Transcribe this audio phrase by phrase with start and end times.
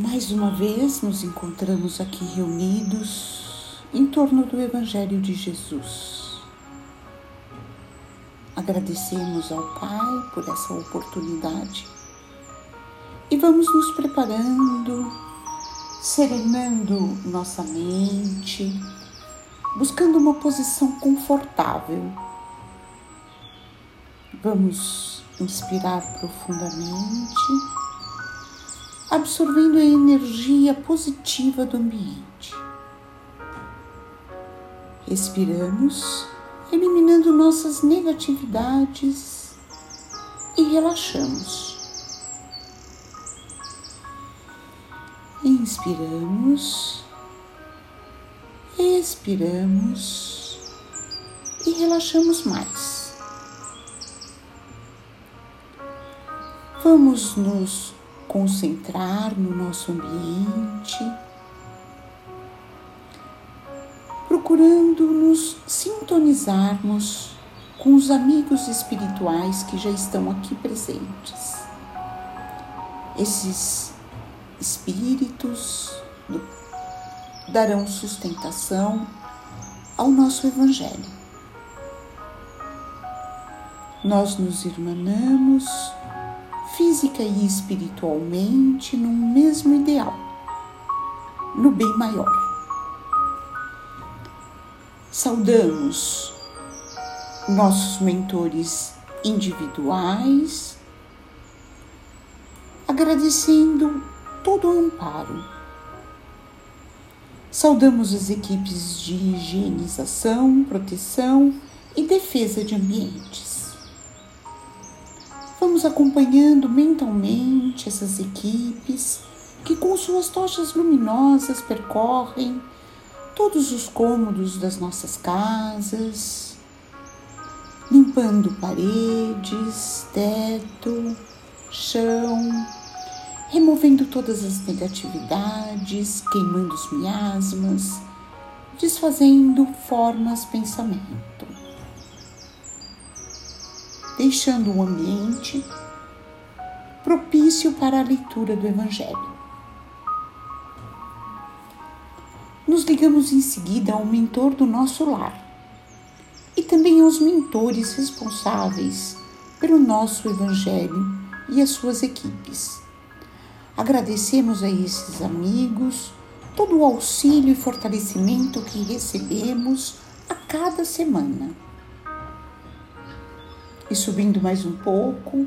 [0.00, 6.38] Mais uma vez nos encontramos aqui reunidos em torno do Evangelho de Jesus.
[8.54, 11.84] Agradecemos ao Pai por essa oportunidade
[13.28, 15.10] e vamos nos preparando,
[16.00, 18.72] serenando nossa mente,
[19.76, 22.12] buscando uma posição confortável.
[24.44, 27.77] Vamos inspirar profundamente
[29.10, 32.54] absorvendo a energia positiva do ambiente.
[35.06, 36.26] Respiramos,
[36.70, 39.56] eliminando nossas negatividades
[40.58, 41.78] e relaxamos.
[45.42, 47.02] Inspiramos,
[48.78, 50.58] expiramos
[51.66, 53.14] e relaxamos mais.
[56.84, 57.97] Vamos nos
[58.28, 61.12] concentrar no nosso ambiente,
[64.28, 67.30] procurando nos sintonizarmos
[67.78, 71.56] com os amigos espirituais que já estão aqui presentes.
[73.18, 73.92] Esses
[74.60, 75.90] espíritos
[77.48, 79.06] darão sustentação
[79.96, 81.18] ao nosso Evangelho.
[84.04, 85.64] Nós nos irmanamos
[86.76, 90.14] física e espiritualmente num mesmo ideal,
[91.54, 92.30] no bem maior.
[95.10, 96.32] Saudamos
[97.48, 98.92] nossos mentores
[99.24, 100.76] individuais,
[102.86, 104.02] agradecendo
[104.44, 105.44] todo o amparo.
[107.50, 111.54] Saudamos as equipes de higienização, proteção
[111.96, 113.47] e defesa de ambientes.
[115.60, 119.18] Vamos acompanhando mentalmente essas equipes
[119.64, 122.62] que, com suas tochas luminosas, percorrem
[123.34, 126.56] todos os cômodos das nossas casas,
[127.90, 131.16] limpando paredes, teto,
[131.72, 132.38] chão,
[133.48, 138.00] removendo todas as negatividades, queimando os miasmas,
[138.78, 141.47] desfazendo formas pensamento
[144.18, 145.64] deixando um ambiente
[147.04, 149.38] propício para a leitura do Evangelho.
[152.66, 155.32] Nos ligamos em seguida ao mentor do nosso lar
[156.56, 159.16] e também aos mentores responsáveis
[159.60, 161.16] pelo nosso Evangelho
[161.48, 162.80] e as suas equipes.
[163.76, 166.12] Agradecemos a esses amigos
[166.56, 169.94] todo o auxílio e fortalecimento que recebemos
[170.28, 171.67] a cada semana
[173.90, 175.46] e subindo mais um pouco,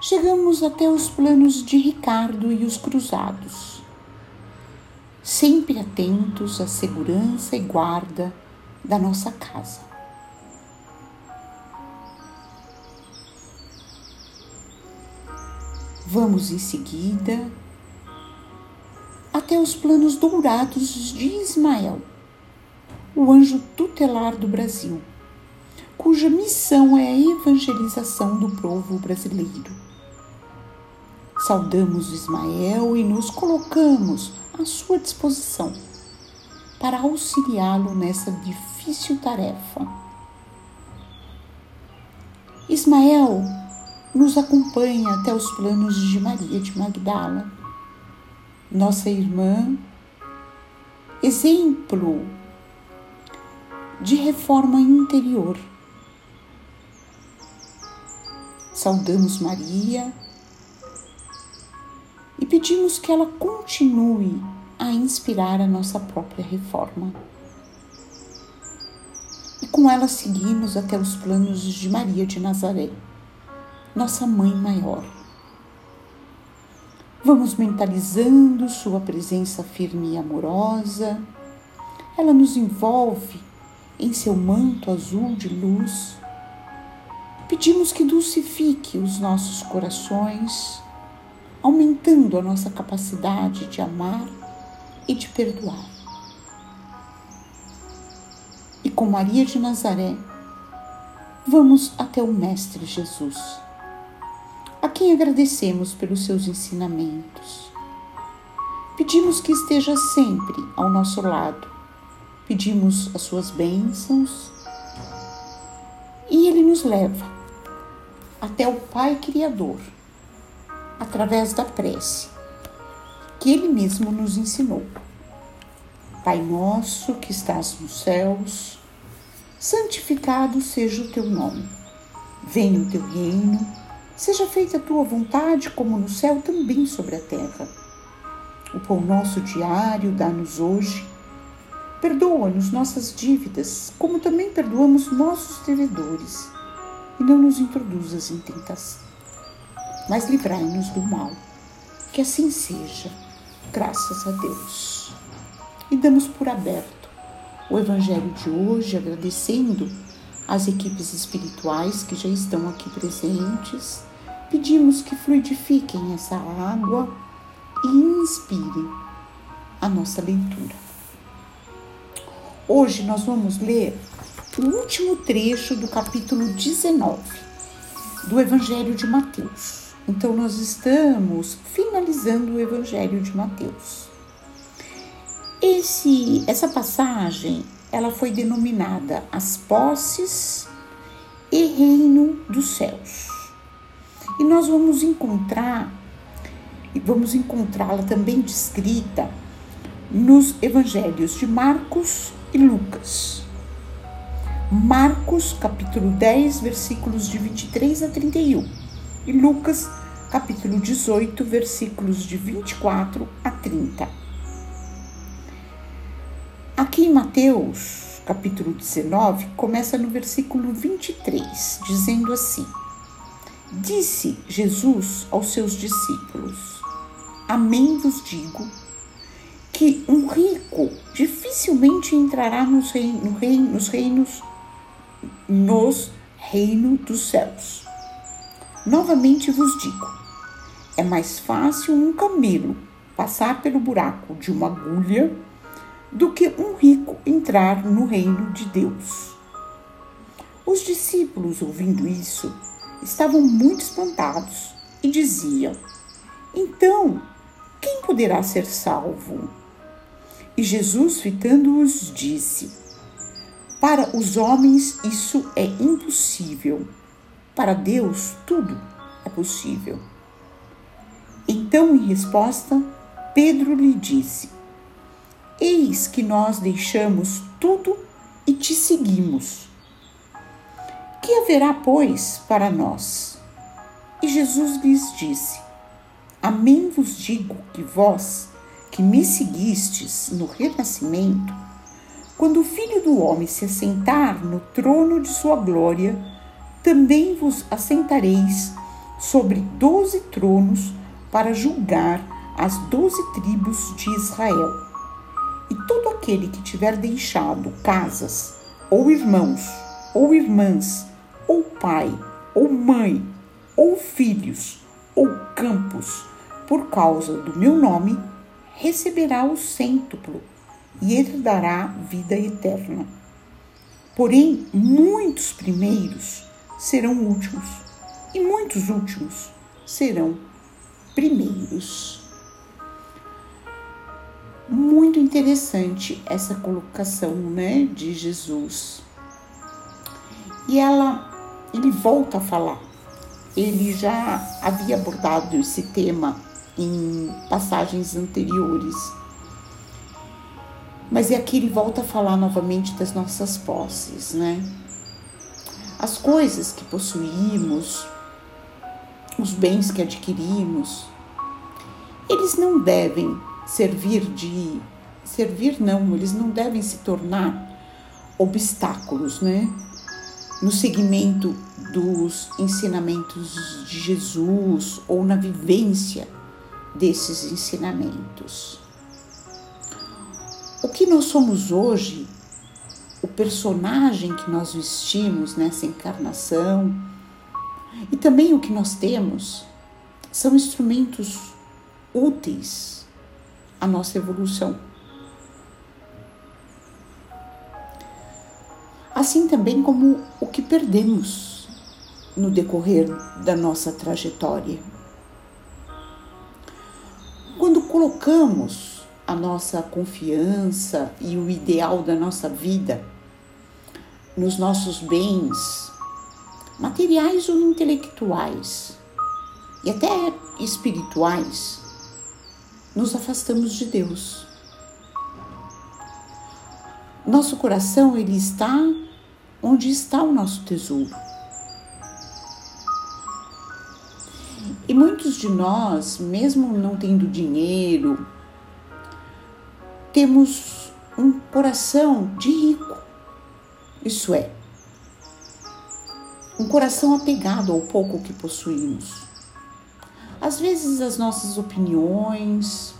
[0.00, 3.82] chegamos até os planos de Ricardo e os cruzados,
[5.22, 8.32] sempre atentos à segurança e guarda
[8.84, 9.80] da nossa casa.
[16.06, 17.50] Vamos em seguida
[19.32, 22.00] até os planos dourados de Ismael,
[23.16, 25.00] o anjo tutelar do Brasil
[25.96, 29.72] cuja missão é a evangelização do povo brasileiro.
[31.46, 35.72] Saudamos Ismael e nos colocamos à sua disposição
[36.78, 39.86] para auxiliá-lo nessa difícil tarefa.
[42.68, 43.42] Ismael
[44.14, 47.50] nos acompanha até os planos de Maria de Magdala,
[48.70, 49.76] nossa irmã,
[51.22, 52.24] exemplo
[54.00, 55.56] de reforma interior
[58.82, 60.12] Saudamos Maria
[62.36, 64.42] e pedimos que ela continue
[64.76, 67.14] a inspirar a nossa própria reforma.
[69.62, 72.90] E com ela seguimos até os planos de Maria de Nazaré,
[73.94, 75.04] nossa mãe maior.
[77.24, 81.22] Vamos mentalizando sua presença firme e amorosa.
[82.18, 83.40] Ela nos envolve
[83.96, 86.20] em seu manto azul de luz
[87.52, 90.82] Pedimos que dulcifique os nossos corações,
[91.62, 94.26] aumentando a nossa capacidade de amar
[95.06, 95.84] e de perdoar.
[98.82, 100.16] E com Maria de Nazaré,
[101.46, 103.36] vamos até o Mestre Jesus,
[104.80, 107.70] a quem agradecemos pelos seus ensinamentos.
[108.96, 111.68] Pedimos que esteja sempre ao nosso lado,
[112.48, 114.50] pedimos as suas bênçãos
[116.30, 117.41] e ele nos leva
[118.42, 119.78] até o Pai Criador,
[120.98, 122.26] através da prece,
[123.38, 124.82] que ele mesmo nos ensinou.
[126.24, 128.80] Pai nosso que estás nos céus,
[129.60, 131.68] santificado seja o teu nome.
[132.42, 133.64] Venha o teu reino,
[134.16, 137.68] seja feita a tua vontade, como no céu, também sobre a terra.
[138.74, 141.06] O pão nosso diário dá-nos hoje.
[142.00, 146.50] Perdoa-nos nossas dívidas, como também perdoamos nossos devedores.
[147.20, 149.02] E não nos introduzas em tentação,
[150.08, 151.30] mas livrai-nos do mal.
[152.12, 153.10] Que assim seja,
[153.72, 155.12] graças a Deus
[155.92, 157.10] e damos por aberto
[157.70, 159.90] o Evangelho de hoje, agradecendo
[160.48, 164.02] as equipes espirituais que já estão aqui presentes.
[164.50, 167.08] Pedimos que fluidifiquem essa água
[167.84, 168.90] e inspirem
[169.80, 170.74] a nossa leitura.
[172.68, 173.98] Hoje nós vamos ler
[174.58, 177.22] o último trecho do capítulo 19
[178.24, 179.94] do Evangelho de Mateus.
[180.06, 184.08] Então, nós estamos finalizando o Evangelho de Mateus.
[185.60, 190.68] Esse, essa passagem ela foi denominada as posses
[191.50, 193.28] e reino dos céus.
[194.38, 195.90] E nós vamos encontrar
[196.94, 199.30] e vamos encontrá-la também descrita
[200.10, 203.42] nos evangelhos de Marcos e Lucas.
[204.72, 208.66] Marcos, capítulo 10, versículos de 23 a 31,
[209.26, 209.86] e Lucas,
[210.30, 214.08] capítulo 18, versículos de 24 a 30.
[216.74, 222.64] Aqui em Mateus, capítulo 19, começa no versículo 23, dizendo assim:
[223.72, 226.80] Disse Jesus aos seus discípulos:
[227.46, 228.66] Amém vos digo
[229.70, 234.42] que um rico dificilmente entrará nos, reino, no reino, nos reinos
[235.52, 237.84] nos reino dos céus.
[238.86, 240.06] Novamente vos digo:
[240.96, 242.74] é mais fácil um camelo
[243.14, 245.30] passar pelo buraco de uma agulha
[246.10, 249.32] do que um rico entrar no reino de Deus.
[250.64, 252.54] Os discípulos, ouvindo isso,
[253.02, 255.76] estavam muito espantados e diziam:
[256.54, 257.20] Então,
[257.78, 259.50] quem poderá ser salvo?
[260.56, 262.81] E Jesus, fitando-os, disse:
[263.82, 266.86] Para os homens isso é impossível,
[267.52, 268.80] para Deus tudo
[269.24, 269.98] é possível.
[271.48, 272.80] Então, em resposta,
[273.34, 274.50] Pedro lhe disse:
[275.60, 277.98] Eis que nós deixamos tudo
[278.46, 279.66] e te seguimos.
[281.20, 283.36] Que haverá, pois, para nós?
[284.22, 285.60] E Jesus lhes disse:
[286.40, 288.48] Amém vos digo que vós,
[288.92, 291.61] que me seguistes no renascimento,
[292.36, 296.16] quando o Filho do Homem se assentar no trono de sua glória,
[296.82, 298.72] também vos assentareis
[299.18, 300.92] sobre doze tronos
[301.30, 302.20] para julgar
[302.58, 304.68] as doze tribos de Israel.
[305.70, 308.54] E todo aquele que tiver deixado casas,
[308.90, 309.70] ou irmãos,
[310.14, 311.06] ou irmãs,
[311.46, 312.12] ou pai,
[312.54, 313.24] ou mãe,
[313.76, 314.80] ou filhos,
[315.14, 316.24] ou campos,
[316.66, 318.18] por causa do meu nome,
[318.74, 320.42] receberá o cêntuplo
[321.02, 323.04] e herdará vida eterna.
[324.16, 326.44] Porém, muitos primeiros
[326.78, 327.68] serão últimos,
[328.32, 329.50] e muitos últimos
[329.84, 330.38] serão
[331.14, 332.22] primeiros.
[334.68, 339.02] Muito interessante essa colocação, né, de Jesus.
[340.68, 341.30] E ela,
[341.74, 342.80] ele volta a falar.
[343.56, 346.40] Ele já havia abordado esse tema
[346.78, 348.94] em passagens anteriores.
[351.12, 354.64] Mas é aqui ele volta a falar novamente das nossas posses, né?
[355.98, 358.06] As coisas que possuímos,
[359.38, 361.04] os bens que adquirimos,
[362.30, 364.80] eles não devem servir de
[365.22, 367.70] servir não, eles não devem se tornar
[368.38, 369.68] obstáculos, né?
[370.62, 371.54] No seguimento
[371.92, 376.26] dos ensinamentos de Jesus ou na vivência
[376.94, 378.81] desses ensinamentos.
[380.82, 382.26] O que nós somos hoje,
[383.22, 386.92] o personagem que nós vestimos nessa encarnação
[388.10, 389.64] e também o que nós temos
[390.32, 391.52] são instrumentos
[392.12, 393.06] úteis
[393.80, 394.76] a nossa evolução.
[399.14, 401.68] Assim também como o que perdemos
[402.36, 403.08] no decorrer
[403.44, 404.80] da nossa trajetória.
[407.56, 408.91] Quando colocamos
[409.26, 413.04] a nossa confiança e o ideal da nossa vida
[414.36, 415.92] nos nossos bens
[416.78, 418.96] materiais ou intelectuais
[419.84, 421.80] e até espirituais,
[422.94, 424.46] nos afastamos de Deus.
[427.26, 428.76] Nosso coração ele está
[429.62, 431.14] onde está o nosso tesouro.
[434.88, 438.26] E muitos de nós, mesmo não tendo dinheiro,
[440.12, 442.96] temos um coração de rico.
[444.04, 444.50] Isso é,
[446.58, 449.22] um coração apegado ao pouco que possuímos.
[450.40, 452.94] Às vezes, as nossas opiniões,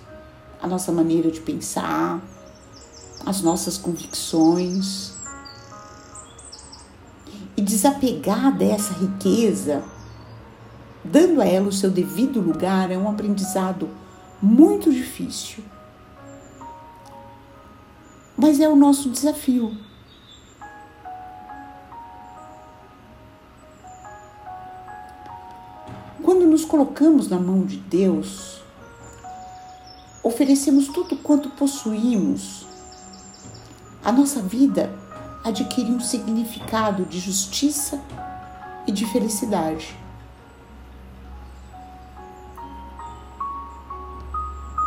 [0.61, 2.21] a nossa maneira de pensar,
[3.27, 5.13] as nossas convicções.
[7.57, 9.83] E desapegar dessa riqueza,
[11.05, 13.89] dando a ela o seu devido lugar, é um aprendizado
[14.41, 15.63] muito difícil.
[18.43, 19.73] Mas é o nosso desafio.
[26.21, 28.61] Quando nos colocamos na mão de Deus,
[30.25, 32.67] oferecemos tudo quanto possuímos,
[34.05, 34.93] a nossa vida
[35.45, 38.03] adquire um significado de justiça
[38.89, 40.02] e de felicidade.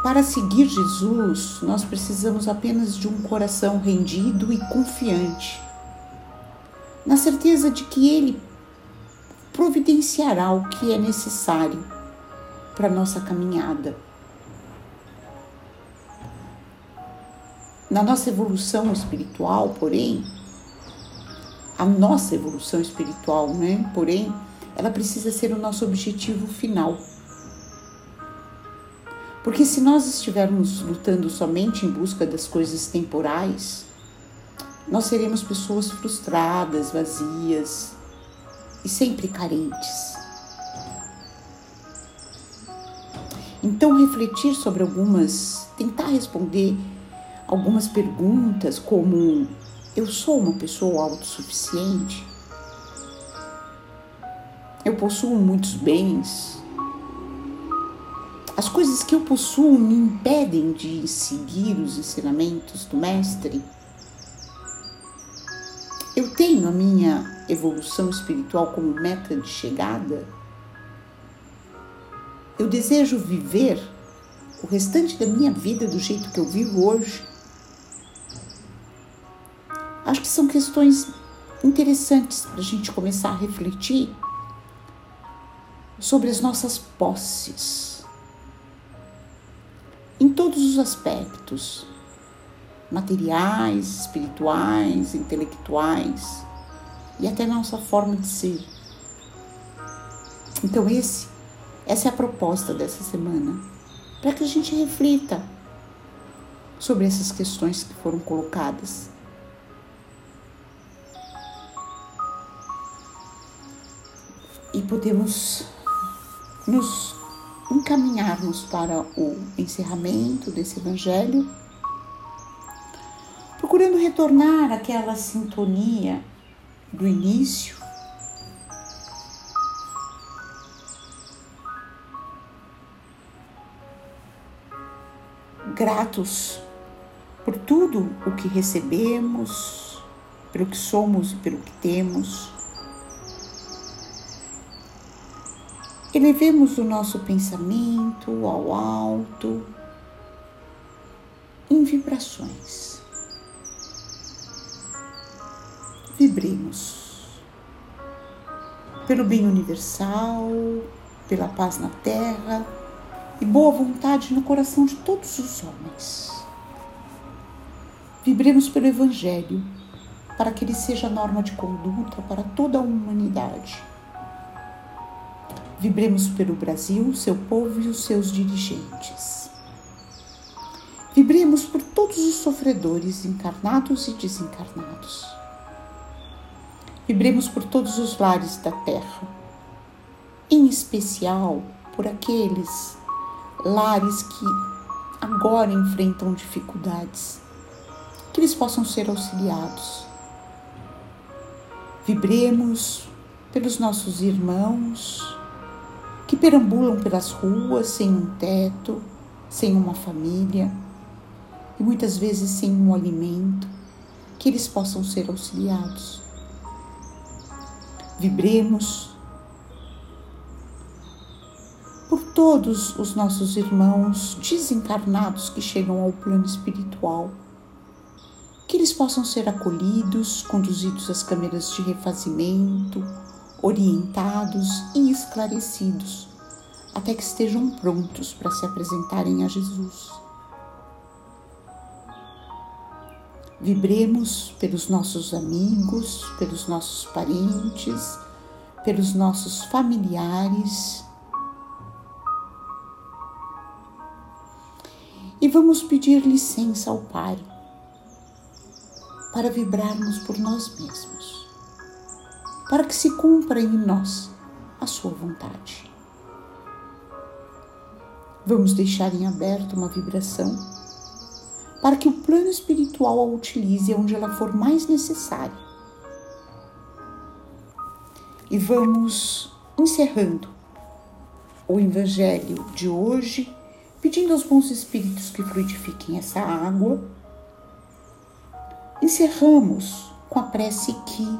[0.05, 5.59] Para seguir Jesus, nós precisamos apenas de um coração rendido e confiante,
[7.03, 8.39] na certeza de que Ele
[9.51, 11.83] providenciará o que é necessário
[12.75, 13.97] para nossa caminhada.
[17.89, 20.23] Na nossa evolução espiritual, porém,
[21.79, 23.89] a nossa evolução espiritual, né?
[23.91, 24.31] Porém,
[24.75, 26.95] ela precisa ser o nosso objetivo final.
[29.45, 33.85] Porque se nós estivermos lutando somente em busca das coisas temporais,
[34.87, 37.91] nós seremos pessoas frustradas, vazias,
[38.83, 40.15] e sempre carentes.
[43.61, 46.75] Então, refletir sobre algumas, tentar responder
[47.45, 49.47] algumas perguntas, como:
[49.95, 52.25] eu sou uma pessoa autossuficiente?
[54.83, 56.64] Eu possuo muitos bens?
[58.57, 63.61] As coisas que eu possuo me impedem de seguir os ensinamentos do Mestre?
[66.15, 70.25] Eu tenho a minha evolução espiritual como meta de chegada?
[72.57, 73.77] Eu desejo viver
[74.63, 77.25] o restante da minha vida do jeito que eu vivo hoje?
[80.05, 81.09] Acho que são questões
[81.61, 84.15] interessantes para a gente começar a refletir
[85.99, 87.94] sobre as nossas posses
[90.19, 91.85] em todos os aspectos
[92.91, 96.45] materiais, espirituais, intelectuais
[97.19, 98.63] e até nossa forma de ser.
[100.63, 101.35] Então esse
[101.87, 103.61] essa é a proposta dessa semana,
[104.19, 105.43] para que a gente reflita
[106.79, 109.09] sobre essas questões que foram colocadas.
[114.73, 115.65] E podemos
[116.67, 117.15] nos
[117.75, 121.47] encaminharmos para o encerramento desse evangelho
[123.57, 126.23] procurando retornar àquela sintonia
[126.93, 127.75] do início.
[135.75, 136.61] Gratos
[137.43, 140.01] por tudo o que recebemos,
[140.53, 142.54] pelo que somos e pelo que temos.
[146.25, 149.63] Elevemos o nosso pensamento ao alto
[151.69, 152.99] em vibrações.
[156.17, 157.27] vibremos
[159.05, 160.49] pelo bem universal,
[161.29, 162.65] pela paz na terra
[163.39, 166.31] e boa vontade no coração de todos os homens.
[168.23, 169.63] Vibremos pelo Evangelho,
[170.39, 173.79] para que ele seja norma de conduta para toda a humanidade.
[175.85, 179.51] Vibremos pelo Brasil, seu povo e os seus dirigentes.
[181.13, 185.23] Vibremos por todos os sofredores encarnados e desencarnados
[187.07, 189.27] Vibremos por todos os lares da terra,
[190.49, 191.61] em especial
[191.95, 192.97] por aqueles
[193.63, 194.45] lares que
[195.21, 197.39] agora enfrentam dificuldades,
[198.33, 200.07] que eles possam ser auxiliados.
[202.07, 203.07] Vibremos
[203.53, 205.44] pelos nossos irmãos
[206.27, 209.01] que perambulam pelas ruas sem um teto,
[209.49, 210.71] sem uma família
[211.79, 213.67] e muitas vezes sem um alimento,
[214.39, 216.21] que eles possam ser auxiliados.
[218.19, 219.15] Vibremos
[222.09, 227.29] por todos os nossos irmãos desencarnados que chegam ao plano espiritual,
[228.67, 233.03] que eles possam ser acolhidos, conduzidos às câmeras de refazimento,
[233.65, 236.27] orientados e esclarecidos,
[236.93, 240.11] até que estejam prontos para se apresentarem a Jesus.
[243.59, 248.19] Vibremos pelos nossos amigos, pelos nossos parentes,
[248.83, 251.03] pelos nossos familiares
[255.41, 257.37] e vamos pedir licença ao Pai
[259.33, 261.44] para vibrarmos por nós mesmos,
[262.69, 264.29] para que se cumpra em nós
[264.79, 265.91] a Sua vontade.
[268.45, 270.55] Vamos deixar em aberto uma vibração
[271.81, 275.65] para que o plano espiritual a utilize onde ela for mais necessária.
[278.49, 280.47] E vamos encerrando
[281.67, 283.55] o Evangelho de hoje
[284.01, 287.03] pedindo aos bons espíritos que fluidifiquem essa água.
[289.01, 291.39] Encerramos com a prece que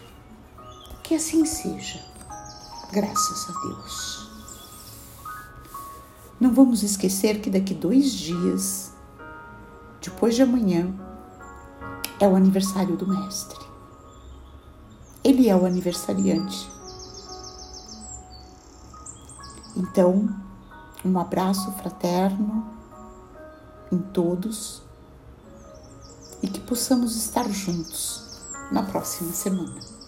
[1.11, 2.01] Que assim seja,
[2.89, 4.31] graças a Deus.
[6.39, 8.93] Não vamos esquecer que daqui dois dias,
[10.01, 10.95] depois de amanhã,
[12.17, 13.59] é o aniversário do Mestre.
[15.21, 16.71] Ele é o aniversariante.
[19.75, 20.33] Então,
[21.03, 22.65] um abraço fraterno
[23.91, 24.81] em todos
[26.41, 28.39] e que possamos estar juntos
[28.71, 30.00] na próxima semana.